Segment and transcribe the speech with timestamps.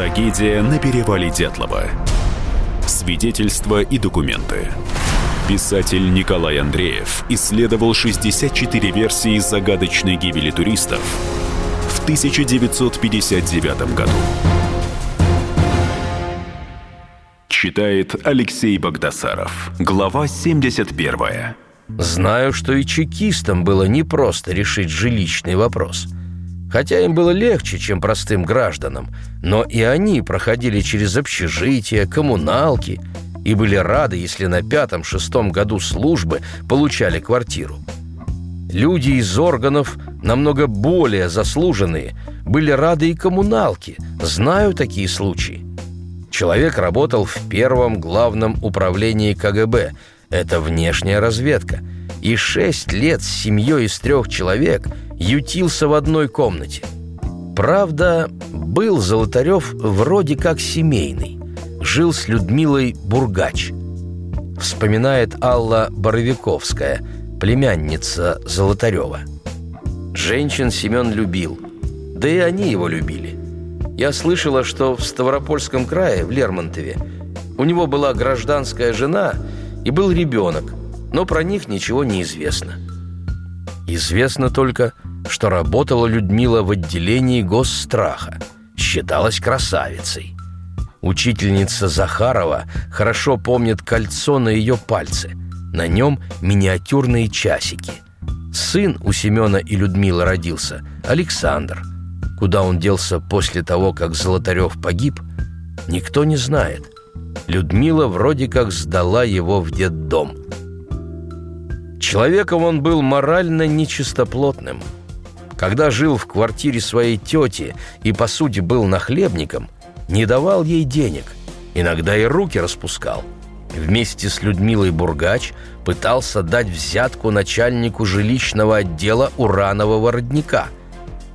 [0.00, 1.84] Трагедия на перевале Дятлова.
[2.86, 4.72] Свидетельства и документы.
[5.46, 11.00] Писатель Николай Андреев исследовал 64 версии загадочной гибели туристов
[11.90, 14.10] в 1959 году.
[17.48, 19.70] Читает Алексей Богдасаров.
[19.78, 21.56] Глава 71.
[21.98, 26.06] Знаю, что и чекистам было непросто решить жилищный вопрос.
[26.70, 29.08] Хотя им было легче, чем простым гражданам,
[29.42, 33.00] но и они проходили через общежития, коммуналки
[33.44, 37.78] и были рады, если на пятом-шестом году службы получали квартиру.
[38.72, 42.14] Люди из органов, намного более заслуженные,
[42.44, 43.96] были рады и коммуналке.
[44.22, 45.66] Знаю такие случаи.
[46.30, 49.92] Человек работал в первом главном управлении КГБ.
[50.30, 51.80] Это внешняя разведка.
[52.20, 56.82] И шесть лет с семьей из трех человек ютился в одной комнате.
[57.56, 61.38] Правда, был Золотарев вроде как семейный.
[61.80, 63.70] Жил с Людмилой Бургач.
[64.60, 67.00] Вспоминает Алла Боровиковская,
[67.40, 69.20] племянница Золотарева.
[70.14, 71.58] Женщин Семен любил,
[72.14, 73.38] да и они его любили.
[73.96, 76.96] Я слышала, что в Ставропольском крае, в Лермонтове,
[77.56, 79.34] у него была гражданская жена
[79.84, 80.72] и был ребенок,
[81.12, 82.74] но про них ничего не известно.
[83.86, 84.92] Известно только,
[85.28, 88.38] что работала Людмила в отделении госстраха,
[88.76, 90.34] считалась красавицей.
[91.00, 95.32] Учительница Захарова хорошо помнит кольцо на ее пальце.
[95.72, 97.92] На нем миниатюрные часики.
[98.52, 101.82] Сын у Семена и Людмилы родился, Александр–
[102.40, 105.20] Куда он делся после того, как Золотарев погиб,
[105.88, 106.90] никто не знает.
[107.46, 110.34] Людмила вроде как сдала его в детдом.
[112.00, 114.80] Человеком он был морально нечистоплотным.
[115.56, 119.68] Когда жил в квартире своей тети и, по сути, был нахлебником,
[120.08, 121.24] не давал ей денег,
[121.74, 123.22] иногда и руки распускал.
[123.76, 125.52] Вместе с Людмилой Бургач
[125.84, 130.66] пытался дать взятку начальнику жилищного отдела уранового родника–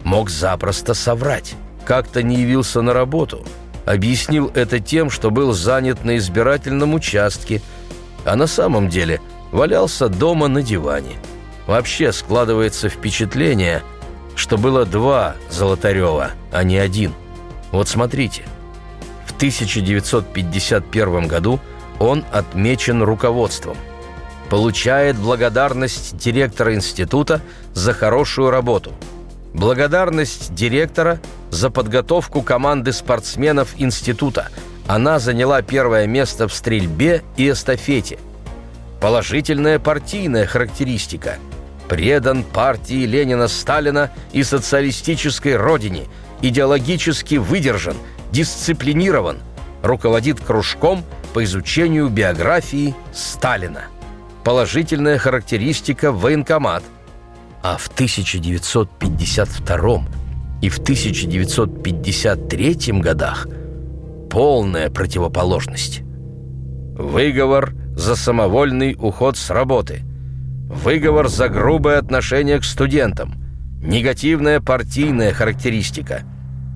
[0.06, 1.56] мог запросто соврать.
[1.84, 3.46] Как-то не явился на работу.
[3.86, 7.62] Объяснил это тем, что был занят на избирательном участке,
[8.24, 9.20] а на самом деле
[9.56, 11.18] валялся дома на диване.
[11.66, 13.82] Вообще складывается впечатление,
[14.36, 17.14] что было два Золотарева, а не один.
[17.72, 18.44] Вот смотрите.
[19.26, 21.60] В 1951 году
[22.00, 23.78] он отмечен руководством.
[24.50, 27.42] Получает благодарность директора института
[27.74, 28.92] за хорошую работу–
[29.56, 34.50] Благодарность директора за подготовку команды спортсменов института.
[34.86, 38.20] Она заняла первое место в стрельбе и эстафете.
[39.00, 41.38] Положительная партийная характеристика.
[41.90, 46.06] Предан партии Ленина-Сталина и социалистической родине.
[46.42, 47.96] Идеологически выдержан,
[48.32, 49.38] дисциплинирован.
[49.84, 53.84] Руководит кружком по изучению биографии Сталина.
[54.44, 56.84] Положительная характеристика военкомат–
[57.66, 60.06] а в 1952
[60.62, 63.48] и в 1953 годах
[64.30, 66.04] полная противоположность.
[66.94, 70.02] Выговор за самовольный уход с работы.
[70.70, 73.36] Выговор за грубое отношение к студентам.
[73.82, 76.24] Негативная партийная характеристика.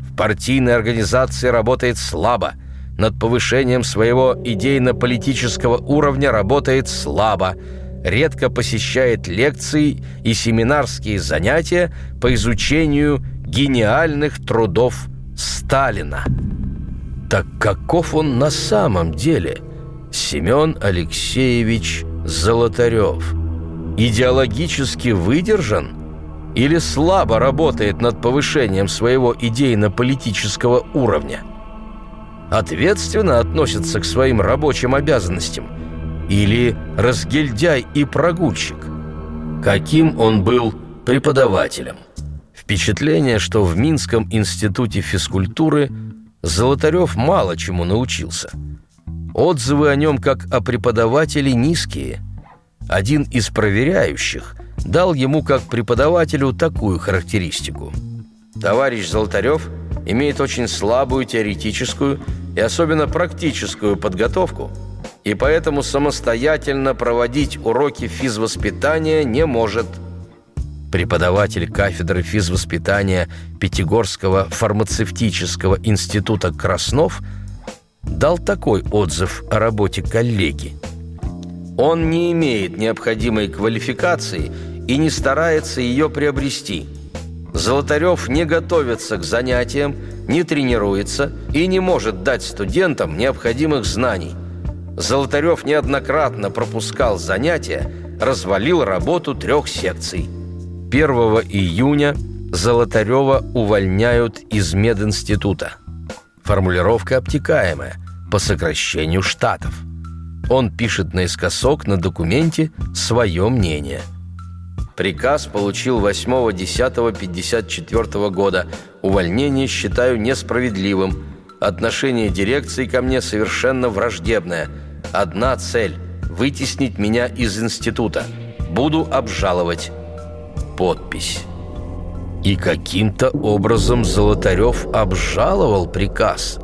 [0.10, 2.54] В партийной организации работает слабо.
[2.98, 7.56] Над повышением своего идейно-политического уровня работает слабо–
[8.04, 16.24] редко посещает лекции и семинарские занятия по изучению гениальных трудов Сталина.
[17.30, 19.60] Так каков он на самом деле?
[20.12, 23.34] Семен Алексеевич Золотарев.
[23.98, 25.96] Идеологически выдержан
[26.56, 31.44] или слабо работает над повышением своего идейно-политического уровня?
[32.52, 35.68] Ответственно относится к своим рабочим обязанностям–
[36.30, 38.78] или разгильдяй и прогульщик?
[39.64, 40.74] Каким он был
[41.06, 41.98] преподавателем?
[42.54, 45.92] Впечатление, что в Минском институте физкультуры
[46.44, 48.52] Золотарев мало чему научился.
[49.34, 52.22] Отзывы о нем как о преподавателе низкие.
[52.88, 57.92] Один из проверяющих дал ему как преподавателю такую характеристику.
[58.60, 59.70] Товарищ Золотарев
[60.06, 62.20] имеет очень слабую теоретическую
[62.56, 64.72] и особенно практическую подготовку–
[65.24, 69.86] и поэтому самостоятельно проводить уроки физвоспитания не может.
[70.92, 73.28] Преподаватель кафедры физвоспитания
[73.60, 77.22] Пятигорского фармацевтического института Краснов
[78.04, 80.74] дал такой отзыв о работе коллеги.
[81.78, 84.52] Он не имеет необходимой квалификации
[84.88, 86.88] и не старается ее приобрести.
[87.54, 89.96] Золотарев не готовится к занятиям,
[90.28, 94.36] не тренируется и не может дать студентам необходимых знаний.
[94.98, 100.28] Золотарев неоднократно пропускал занятия, развалил работу трех секций.
[100.92, 101.10] 1
[101.50, 102.16] июня
[102.52, 105.74] Золотарева увольняют из мединститута.
[106.50, 107.98] Формулировка обтекаемая,
[108.32, 109.72] по сокращению штатов.
[110.50, 114.02] Он пишет наискосок на документе свое мнение.
[114.98, 118.66] Приказ получил 8.10.54 года.
[119.04, 121.24] Увольнение считаю несправедливым.
[121.62, 124.70] Отношение дирекции ко мне совершенно враждебное.
[125.12, 128.26] Одна цель– вытеснить меня из института.
[128.72, 129.92] Буду обжаловать.
[130.80, 131.44] Подпись.
[132.44, 136.60] И каким-то образом Золотарев обжаловал приказ.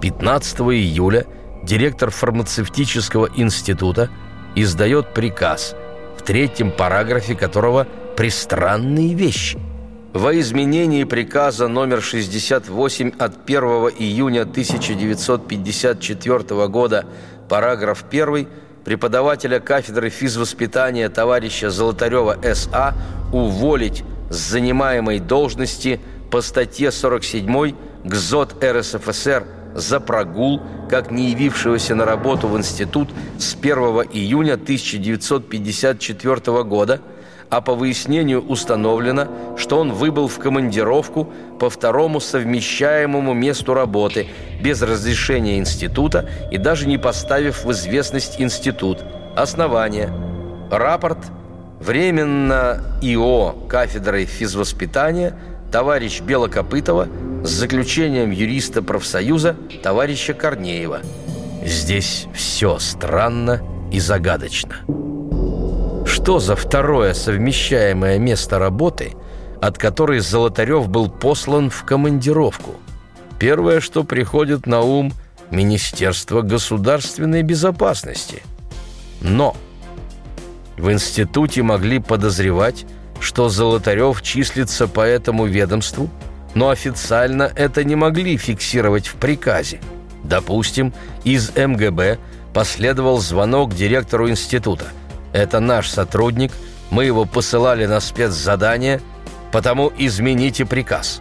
[0.00, 1.26] 15 июля
[1.62, 4.08] директор фармацевтического института
[4.56, 5.76] издает приказ,
[6.18, 9.60] в третьем параграфе которого пристранные вещи.
[10.12, 13.62] Во изменении приказа номер 68 от 1
[13.98, 17.06] июня 1954 года,
[17.48, 18.46] параграф 1,
[18.84, 22.94] преподавателя кафедры физвоспитания товарища Золотарева С.А.
[23.32, 26.00] уволить с занимаемой должности
[26.30, 30.60] по статье 47 ГЗОТ РСФСР за прогул,
[30.90, 33.08] как не явившегося на работу в институт
[33.38, 33.78] с 1
[34.12, 37.00] июня 1954 года,
[37.50, 41.30] а по выяснению установлено, что он выбыл в командировку
[41.60, 44.26] по второму совмещаемому месту работы
[44.60, 48.98] без разрешения института и даже не поставив в известность институт.
[49.36, 50.10] Основание.
[50.70, 51.18] Рапорт–
[51.84, 55.36] Временно ИО кафедрой физвоспитания
[55.70, 57.08] товарищ Белокопытова
[57.44, 61.00] с заключением юриста профсоюза товарища Корнеева.
[61.62, 63.60] Здесь все странно
[63.92, 64.76] и загадочно.
[66.06, 69.12] Что за второе совмещаемое место работы,
[69.60, 72.76] от которой Золотарев был послан в командировку?
[73.38, 75.12] Первое, что приходит на ум–
[75.50, 78.42] Министерство государственной безопасности.
[79.20, 79.54] Но–
[80.76, 82.86] в институте могли подозревать,
[83.20, 86.10] что Золотарев числится по этому ведомству,
[86.54, 89.80] но официально это не могли фиксировать в приказе.
[90.22, 90.92] Допустим,
[91.24, 92.18] из МГБ
[92.52, 94.86] последовал звонок директору института.
[95.32, 96.52] Это наш сотрудник,
[96.90, 99.00] мы его посылали на спецзадание,
[99.52, 101.20] потому измените приказ.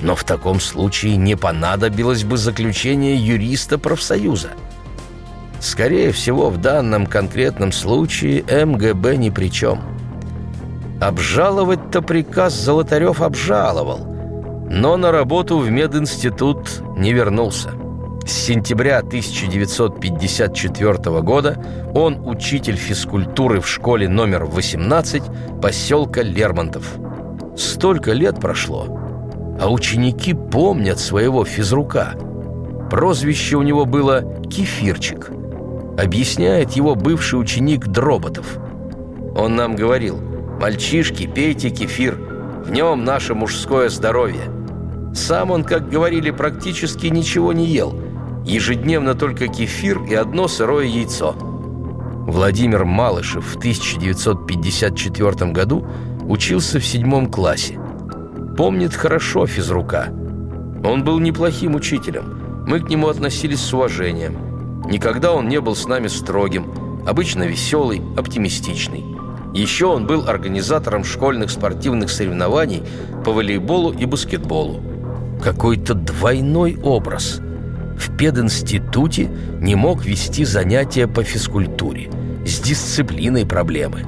[0.00, 4.50] Но в таком случае не понадобилось бы заключение юриста профсоюза–
[5.60, 9.80] Скорее всего, в данном конкретном случае МГБ ни при чем.
[11.00, 14.06] Обжаловать-то приказ Золотарев обжаловал,
[14.68, 17.70] но на работу в мединститут не вернулся.
[18.24, 21.64] С сентября 1954 года
[21.94, 25.22] он учитель физкультуры в школе номер 18
[25.62, 26.96] поселка Лермонтов.
[27.56, 28.86] Столько лет прошло,
[29.60, 32.14] а ученики помнят своего физрука.
[32.90, 35.30] Прозвище у него было «Кефирчик»
[35.98, 38.58] объясняет его бывший ученик Дроботов.
[39.36, 40.18] Он нам говорил,
[40.60, 42.14] «Мальчишки, пейте кефир,
[42.64, 44.50] в нем наше мужское здоровье».
[45.12, 48.00] Сам он, как говорили, практически ничего не ел.
[48.44, 51.34] Ежедневно только кефир и одно сырое яйцо.
[52.28, 55.84] Владимир Малышев в 1954 году
[56.28, 57.78] учился в седьмом классе.
[58.56, 60.08] Помнит хорошо физрука.
[60.84, 62.64] Он был неплохим учителем.
[62.66, 64.47] Мы к нему относились с уважением.
[64.88, 69.04] Никогда он не был с нами строгим, обычно веселый, оптимистичный.
[69.52, 72.82] Еще он был организатором школьных спортивных соревнований
[73.22, 74.80] по волейболу и баскетболу.
[75.42, 77.40] Какой-то двойной образ.
[77.98, 79.30] В пединституте
[79.60, 82.10] не мог вести занятия по физкультуре.
[82.46, 84.06] С дисциплиной проблемы.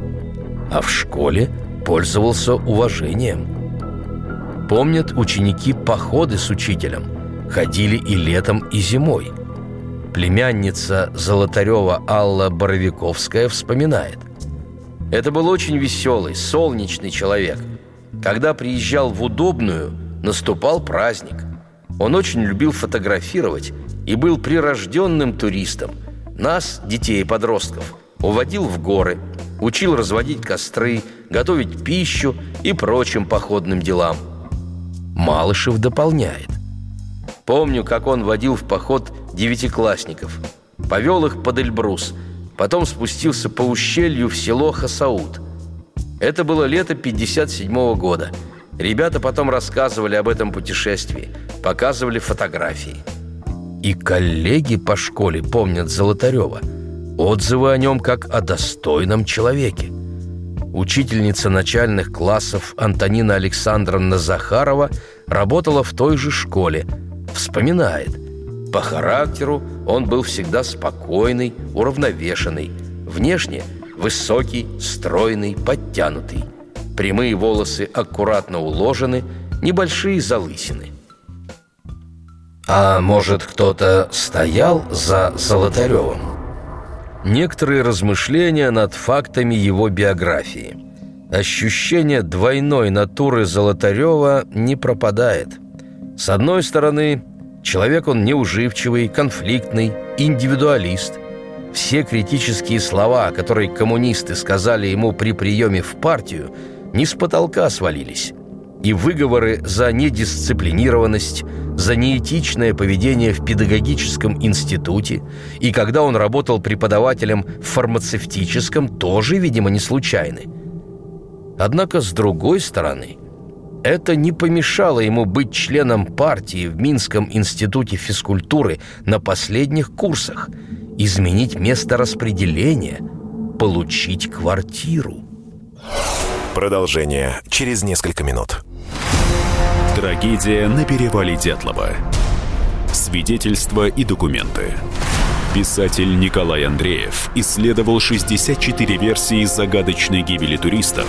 [0.71, 1.51] А в школе
[1.85, 4.67] пользовался уважением.
[4.69, 7.05] Помнят ученики походы с учителем.
[7.51, 9.31] Ходили и летом, и зимой–
[10.15, 14.19] Племянница Золотарева Алла Боровиковская вспоминает.
[15.13, 17.59] Это был очень веселый, солнечный человек.
[18.21, 21.45] Когда приезжал в удобную, наступал праздник.
[22.01, 23.73] Он очень любил фотографировать
[24.05, 25.93] и был прирожденным туристом.
[26.37, 29.19] Нас, детей и подростков, уводил в горы,
[29.61, 34.17] учил разводить костры, готовить пищу и прочим походным делам.
[35.15, 36.49] Малышев дополняет.
[37.47, 40.39] Помню, как он водил в поход девятиклассников.
[40.91, 42.15] Повел их под Эльбрус,
[42.59, 45.41] потом спустился по ущелью в село Хасаут.
[46.21, 48.31] Это было лето 57 -го года.
[48.79, 51.31] Ребята потом рассказывали об этом путешествии,
[51.63, 52.97] показывали фотографии.
[53.83, 56.61] И коллеги по школе помнят Золотарева.
[57.17, 59.91] Отзывы о нем как о достойном человеке.
[60.75, 64.91] Учительница начальных классов Антонина Александровна Захарова
[65.27, 66.85] работала в той же школе.
[67.35, 68.30] Вспоминает.
[68.73, 72.71] По характеру он был всегда спокойный, уравновешенный.
[73.07, 73.63] Внешне
[73.97, 76.45] высокий, стройный, подтянутый.
[76.97, 79.25] Прямые волосы аккуратно уложены,
[79.63, 80.87] небольшие залысины.
[82.67, 86.21] А может, кто-то стоял за Золотаревым?
[87.25, 90.79] Некоторые размышления над фактами его биографии.
[91.31, 95.49] Ощущение двойной натуры Золотарева не пропадает.
[96.17, 97.23] С одной стороны,
[97.63, 101.19] человек он неуживчивый, конфликтный, индивидуалист.
[101.73, 106.55] Все критические слова, которые коммунисты сказали ему при приеме в партию,
[106.93, 108.33] не с потолка свалились
[108.83, 111.45] и выговоры за недисциплинированность,
[111.77, 115.23] за неэтичное поведение в педагогическом институте,
[115.61, 120.45] и когда он работал преподавателем в фармацевтическом, тоже, видимо, не случайны.
[121.59, 123.19] Однако, с другой стороны,
[123.83, 130.49] это не помешало ему быть членом партии в Минском институте физкультуры на последних курсах,
[130.99, 133.01] изменить место распределения,
[133.59, 135.25] получить квартиру.
[136.55, 138.65] Продолжение через несколько минут.
[139.97, 141.91] Трагедия на перевале Дятлова.
[142.93, 144.75] Свидетельства и документы.
[145.55, 151.09] Писатель Николай Андреев исследовал 64 версии загадочной гибели туристов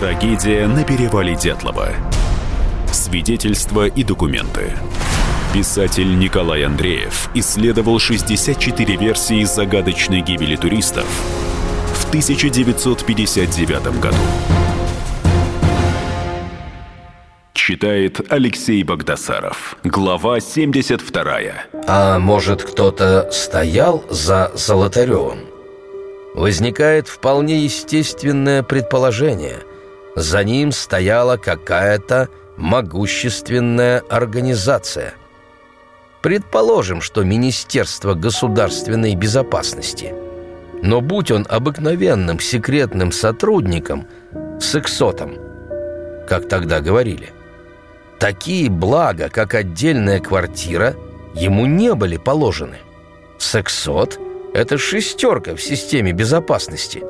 [0.00, 1.90] Трагедия на перевале Дятлова.
[2.90, 4.72] Свидетельства и документы.
[5.52, 11.04] Писатель Николай Андреев исследовал 64 версии загадочной гибели туристов
[11.92, 14.16] в 1959 году.
[17.52, 19.76] Читает Алексей Богдасаров.
[19.84, 21.40] Глава 72.
[21.86, 25.40] А может, кто-то стоял за Золотаревым?
[26.34, 29.58] Возникает вполне естественное предположение.
[30.16, 35.14] За ним стояла какая-то могущественная организация.
[36.20, 40.14] Предположим, что Министерство государственной безопасности.
[40.82, 44.06] Но будь он обыкновенным секретным сотрудником,
[44.60, 45.36] сексотом,
[46.28, 47.32] как тогда говорили,
[48.18, 50.94] такие блага, как отдельная квартира,
[51.34, 52.78] ему не были положены.
[53.38, 54.18] Сексот–
[54.54, 57.02] это шестерка в системе безопасности.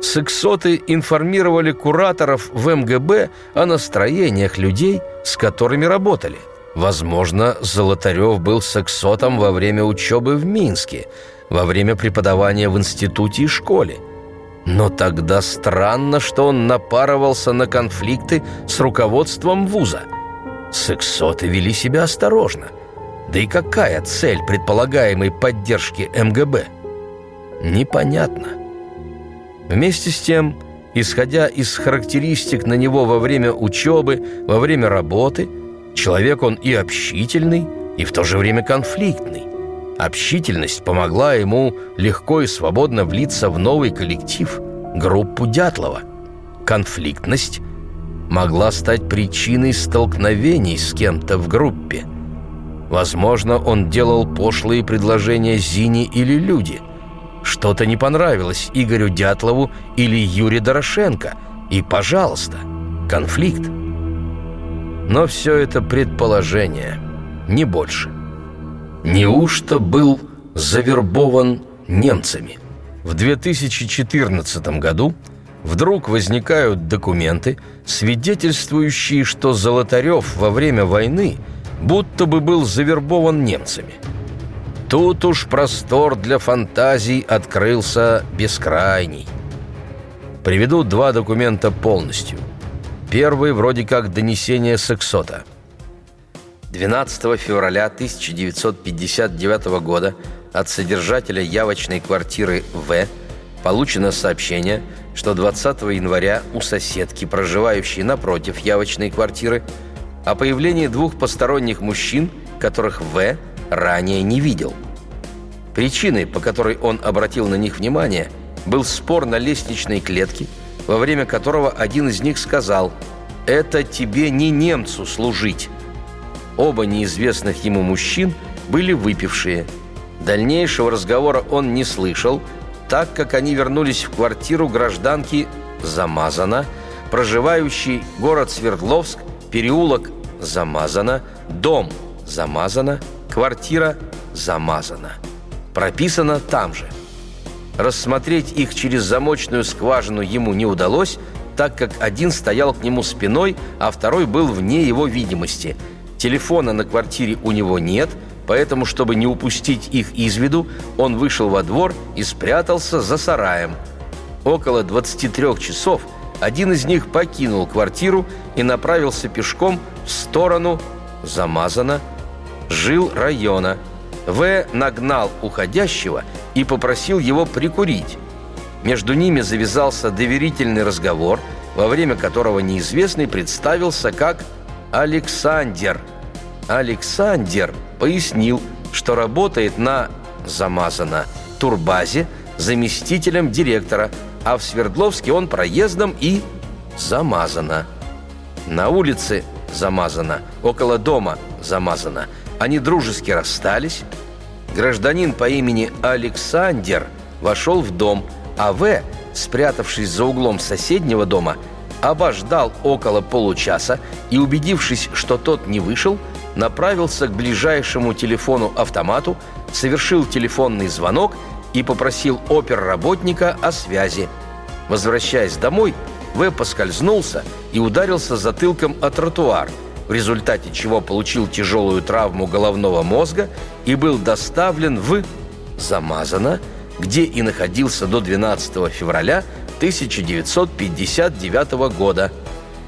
[0.00, 6.38] Сексоты информировали кураторов в МГБ о настроениях людей, с которыми работали–
[6.78, 11.08] Возможно, Золотарев был сексотом во время учебы в Минске,
[11.50, 13.96] во время преподавания в институте и школе.
[14.64, 20.02] Но тогда странно, что он напарывался на конфликты с руководством вуза.
[20.70, 22.68] Сексоты вели себя осторожно.
[23.28, 26.66] Да и какая цель предполагаемой поддержки МГБ?
[27.62, 28.57] Непонятно.
[29.68, 30.58] Вместе с тем,
[30.94, 35.48] исходя из характеристик на него во время учебы, во время работы–
[35.98, 39.42] Человек он и общительный, и в то же время конфликтный.
[39.98, 44.60] Общительность помогла ему легко и свободно влиться в новый коллектив,
[44.94, 46.02] группу Дятлова.
[46.64, 47.60] Конфликтность
[48.30, 52.06] могла стать причиной столкновений с кем-то в группе.
[52.90, 56.80] Возможно, он делал пошлые предложения Зине или Люде.
[57.48, 61.34] Что-то не понравилось Игорю Дятлову или Юре Дорошенко.
[61.70, 62.58] И, пожалуйста,
[63.08, 63.66] конфликт.
[65.08, 67.00] Но все это предположение,
[67.48, 68.10] не больше.
[69.02, 70.20] Неужто был
[70.54, 72.58] завербован немцами?
[73.02, 75.14] В 2014 году
[75.64, 81.38] вдруг возникают документы, свидетельствующие, что Золотарев во время войны
[81.80, 83.94] будто бы был завербован немцами.
[84.88, 89.26] Тут уж простор для фантазий открылся бескрайний.
[90.44, 92.38] Приведу два документа полностью–
[93.10, 95.44] Первый вроде как донесение сексота.
[96.72, 100.14] 12 февраля 1959 года
[100.52, 103.06] от содержателя явочной квартиры В
[103.62, 104.82] получено сообщение,
[105.14, 109.62] что 20 января у соседки, проживающей напротив явочной квартиры,
[110.26, 112.30] о появлении двух посторонних мужчин,
[112.60, 113.36] которых В
[113.70, 114.74] ранее не видел.
[115.74, 118.30] Причиной, по которой он обратил на них внимание,
[118.66, 120.46] был спор на лестничной клетке–
[120.88, 122.90] во время которого один из них сказал
[123.46, 125.68] «Это тебе не немцу служить».
[126.56, 128.34] Оба неизвестных ему мужчин
[128.70, 129.66] были выпившие.
[130.20, 132.40] Дальнейшего разговора он не слышал,
[132.88, 135.46] так как они вернулись в квартиру гражданки
[135.82, 136.64] Замазана,
[137.10, 139.18] проживающей город Свердловск,
[139.52, 140.10] переулок
[140.40, 141.90] Замазана, дом
[142.26, 142.98] Замазана,
[143.30, 143.96] квартира
[144.34, 145.12] Замазана.
[145.74, 146.88] Прописано там же.
[147.76, 151.18] Рассмотреть их через замочную скважину ему не удалось,
[151.56, 155.76] так как один стоял к нему спиной, а второй был вне его видимости.
[156.16, 158.08] Телефона на квартире у него нет,
[158.46, 160.66] поэтому, чтобы не упустить их из виду,
[160.96, 163.76] он вышел во двор и спрятался за сараем.
[164.44, 166.02] Около 23 часов
[166.40, 168.24] один из них покинул квартиру
[168.56, 170.80] и направился пешком в сторону
[171.22, 172.00] Замазана,
[172.68, 173.78] жил района.
[174.26, 176.22] В нагнал уходящего
[176.54, 178.18] и попросил его прикурить.
[178.82, 181.40] Между ними завязался доверительный разговор,
[181.74, 184.44] во время которого неизвестный представился как
[184.92, 186.00] Александр.
[186.68, 188.60] Александр пояснил,
[188.92, 190.08] что работает на
[190.46, 191.24] замазано
[191.58, 194.10] турбазе заместителем директора,
[194.44, 196.42] а в Свердловске он проездом и
[196.96, 197.86] замазано.
[198.66, 202.26] На улице замазано, около дома замазано.
[202.58, 204.02] Они дружески расстались.
[204.74, 207.06] Гражданин по имени Александр
[207.40, 208.24] вошел в дом–
[208.58, 211.56] а В, спрятавшись за углом соседнего дома,
[212.02, 214.00] обождал около получаса
[214.30, 216.18] и, убедившись, что тот не вышел,
[216.56, 219.36] направился к ближайшему телефону-автомату,
[219.72, 221.36] совершил телефонный звонок
[221.72, 224.28] и попросил оперработника о связи.
[224.88, 225.94] Возвращаясь домой,
[226.34, 229.70] В поскользнулся и ударился затылком о тротуар,
[230.08, 233.48] в результате чего получил тяжелую травму головного мозга
[233.84, 235.22] и был доставлен в
[235.78, 236.60] «Замазано»,
[236.98, 239.44] где и находился до 12 февраля
[239.76, 242.32] 1959 года.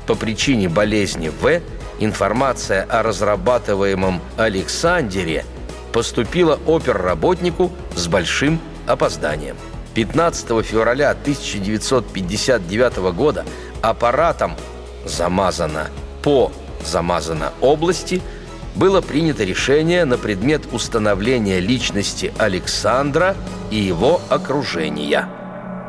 [0.06, 1.60] По причине болезни В
[2.00, 5.44] информация о разрабатываемом Александре
[5.92, 9.56] поступила оперработнику с большим опозданием.
[9.94, 13.44] 15 февраля 1959 года
[13.82, 14.56] аппаратом
[15.04, 15.90] «Замазано»
[16.22, 16.50] по
[16.84, 18.22] «Замазано» области
[18.76, 23.36] было принято решение на предмет установления личности Александра
[23.70, 25.28] и его окружения.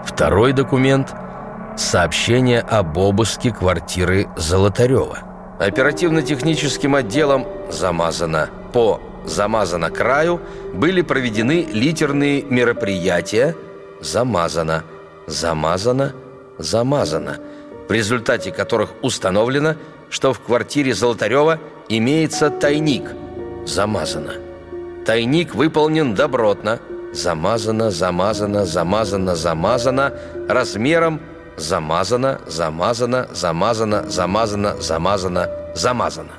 [0.05, 1.13] Второй документ–
[1.77, 5.19] сообщение об обыске квартиры Золотарева.
[5.59, 10.41] Оперативно-техническим отделом «Замазано» по «Замазано краю»
[10.73, 13.55] были проведены литерные мероприятия.
[14.01, 14.83] «Замазано»,
[15.27, 16.13] «Замазано»,
[16.57, 17.37] «Замазано»,
[17.87, 19.75] в результате которых установлено,
[20.11, 23.09] что в квартире Золотарева имеется тайник.
[23.65, 24.33] Замазано.
[25.05, 26.79] Тайник выполнен добротно.
[27.13, 30.13] Замазано, замазано, замазано, замазано.
[30.47, 31.19] Размером
[31.57, 36.33] замазано, замазано, замазано, замазано, замазано, замазано.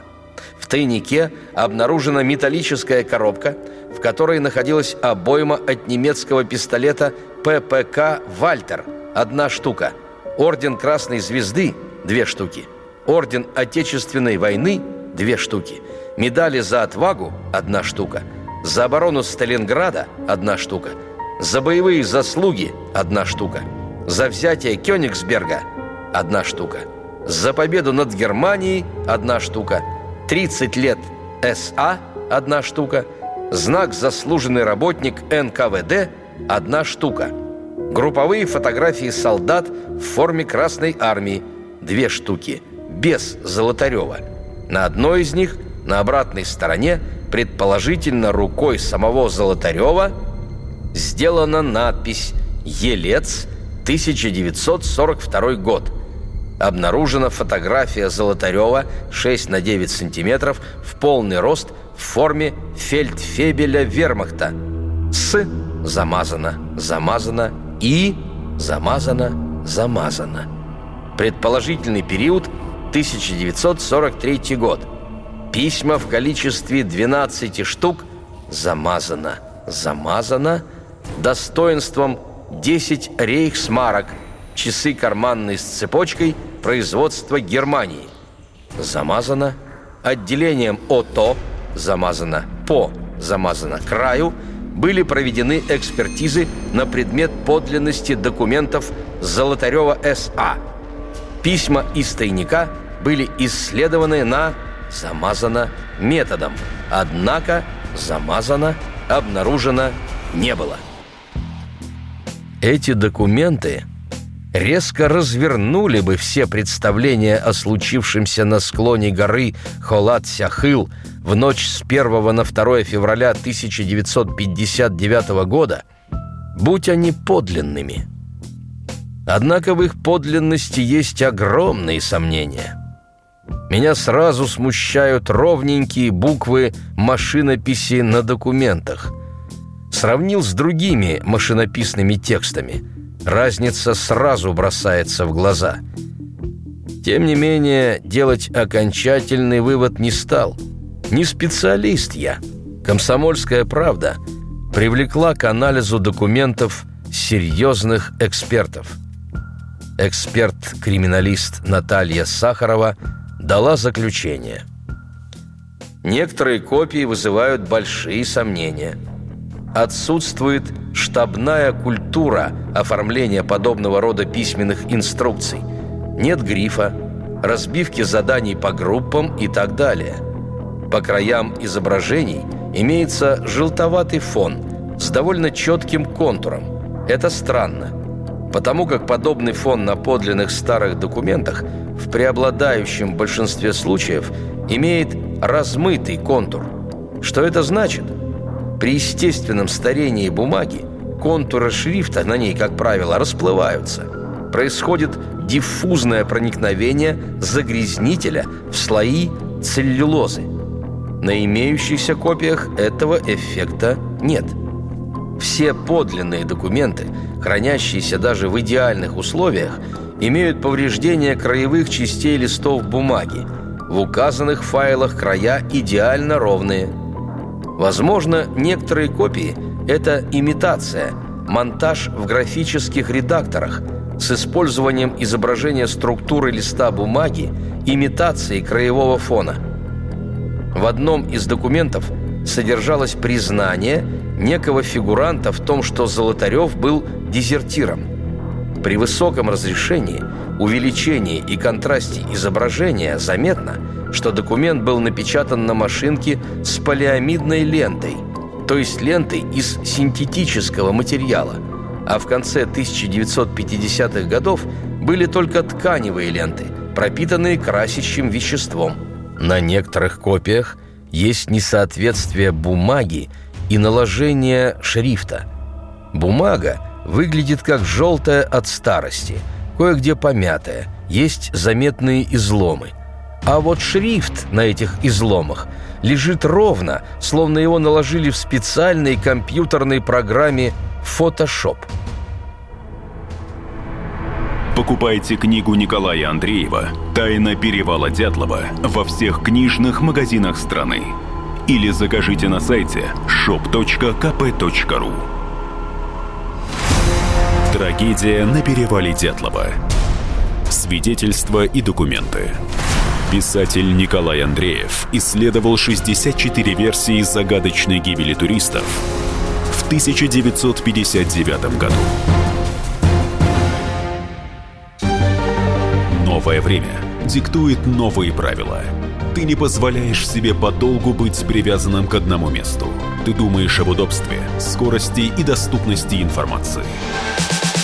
[0.58, 3.56] В тайнике обнаружена металлическая коробка,
[3.94, 9.92] в которой находилась обойма от немецкого пистолета ППК «Вальтер»– одна штука,
[10.38, 12.66] орден Красной Звезды– две штуки,
[13.06, 14.80] орден Отечественной войны–
[15.14, 15.82] две штуки.
[16.16, 18.22] Медали за отвагу– одна штука.
[18.64, 20.90] За оборону Сталинграда– одна штука.
[21.40, 23.62] За боевые заслуги– одна штука.
[24.06, 25.60] За взятие Кёнигсберга–
[26.14, 26.78] одна штука.
[27.26, 29.82] За победу над Германией– одна штука.
[30.28, 30.98] 30 лет
[31.42, 31.98] СА–
[32.30, 33.04] одна штука.
[33.50, 36.08] Знак «Заслуженный работник НКВД»–
[36.48, 37.30] одна штука.
[37.92, 41.42] Групповые фотографии солдат в форме Красной Армии–
[41.80, 42.62] две штуки.
[43.02, 44.20] Без Золотарева–
[44.72, 46.98] на одной из них, на обратной стороне,
[47.30, 50.12] предположительно рукой самого Золотарева,
[50.94, 52.32] сделана надпись
[52.64, 53.46] «Елец,
[53.82, 55.92] 1942 год».
[56.58, 64.54] Обнаружена фотография Золотарева 6 на 9 сантиметров в полный рост в форме фельдфебеля вермахта.
[65.12, 65.44] С
[65.84, 68.14] замазано, замазано и
[68.58, 70.46] замазано, замазано.
[71.18, 72.48] Предположительный период–
[72.92, 74.87] 1943 год.
[75.50, 78.05] Письма в количестве 12 штук
[78.50, 80.62] замазано, замазано
[81.16, 82.18] достоинством
[82.50, 84.09] 10 рейхсмарок,
[84.55, 88.11] часы карманные с цепочкой производства Германии.
[88.78, 89.55] Замазано
[90.02, 91.35] отделением ОТО,
[91.74, 94.35] замазано по, замазано краю,
[94.74, 98.90] были проведены экспертизы на предмет подлинности документов
[99.22, 100.59] Золотарева С.А.
[101.42, 102.68] Письма из тайника–
[103.02, 104.54] были исследованы на
[104.90, 106.52] «замазано» методом,
[106.90, 107.64] однако
[107.96, 108.74] «замазано»
[109.08, 109.90] обнаружено
[110.34, 110.76] не было.
[112.60, 113.84] Эти документы
[114.52, 120.88] резко развернули бы все представления о случившемся на склоне горы Холат-Сяхыл
[121.22, 125.82] в ночь с 1 на 2 февраля 1959 года,
[126.58, 128.06] будь они подлинными.
[129.26, 132.82] Однако в их подлинности есть огромные сомнения.
[133.70, 139.12] Меня сразу смущают ровненькие буквы машинописи на документах.
[139.90, 142.84] Сравнил с другими машинописными текстами.
[143.24, 145.78] Разница сразу бросается в глаза.
[147.04, 150.56] Тем не менее, делать окончательный вывод не стал.
[151.10, 152.38] Не специалист я.
[152.84, 154.16] «Комсомольская правда»
[154.74, 155.44] привлекла к
[155.98, 158.90] документов серьезных экспертов.
[159.98, 162.96] Эксперт-криминалист Наталья Сахарова
[163.42, 164.62] дала заключение.
[166.05, 168.96] Некоторые копии вызывают большие сомнения.
[169.74, 170.62] Отсутствует
[170.94, 175.61] штабная культура оформления подобного рода письменных инструкций.
[176.18, 176.92] Нет грифа,
[177.42, 180.14] разбивки заданий по группам и так далее.
[180.90, 182.42] По краям изображений
[182.74, 187.07] имеется желтоватый фон с довольно четким контуром.
[187.09, 187.90] Это странно–
[188.52, 191.64] потому как подобный фон на подлинных старых документах
[192.12, 194.31] преобладающем большинстве случаев
[194.68, 196.64] имеет размытый контур.
[197.22, 198.05] Что это значит?
[198.79, 200.85] При естественном старении бумаги
[201.20, 204.03] контуры шрифта на ней, как правило, расплываются.
[204.53, 209.29] Происходит диффузное проникновение загрязнителя в слои
[209.62, 210.42] целлюлозы.
[210.42, 214.44] На имеющихся копиях этого эффекта нет.
[215.40, 217.07] Все подлинные документы–
[217.42, 219.79] хранящиеся даже в идеальных условиях,
[220.26, 223.44] имеют повреждения краевых частей листов бумаги.
[223.88, 226.88] В указанных файлах края идеально ровные.
[227.64, 229.56] Возможно, некоторые копии–
[229.88, 231.11] это имитация,
[231.48, 233.82] монтаж в графических редакторах
[234.20, 237.50] с использованием изображения структуры листа бумаги,
[237.85, 239.56] имитации краевого фона.
[240.76, 242.08] В одном из документов
[242.46, 244.04] содержалось признание
[244.38, 248.12] некого фигуранта в том, что Золотарев был дезертиром.
[248.83, 250.23] При высоком разрешении,
[250.59, 253.77] увеличении и контрасте изображения заметно,
[254.12, 258.16] что документ был напечатан на машинке с полиамидной лентой,
[258.66, 261.57] то есть лентой из синтетического материала,
[262.07, 264.64] а в конце 1950-х годов
[265.01, 266.64] были только тканевые ленты,
[266.97, 268.95] пропитанные красящим веществом.
[269.38, 270.77] На некоторых копиях
[271.12, 273.31] есть несоответствие бумаги
[273.71, 275.49] и наложение шрифта.
[276.12, 279.38] Бумага– выглядит как желтая от старости,
[279.78, 282.90] кое-где помятая, есть заметные изломы.
[283.44, 285.66] А вот шрифт на этих изломах
[286.02, 291.78] лежит ровно, словно его наложили в специальной компьютерной программе Photoshop.
[294.76, 301.02] Покупайте книгу Николая Андреева «Тайна перевала Дятлова» во всех книжных магазинах страны.
[301.66, 303.12] Или закажите на сайте
[303.46, 305.12] shop.kp.ru
[307.83, 309.66] Трагедия на перевале Дятлова.
[310.71, 312.53] Свидетельства и документы.
[313.33, 318.85] Писатель Николай Андреев исследовал 64 версии загадочной гибели туристов
[319.73, 321.95] в 1959 году.
[326.25, 328.83] Новое время диктует новые правила.
[329.35, 332.92] Ты не позволяешь себе подолгу быть привязанным к одному месту.
[333.25, 336.85] Ты думаешь об удобстве, скорости и доступности информации.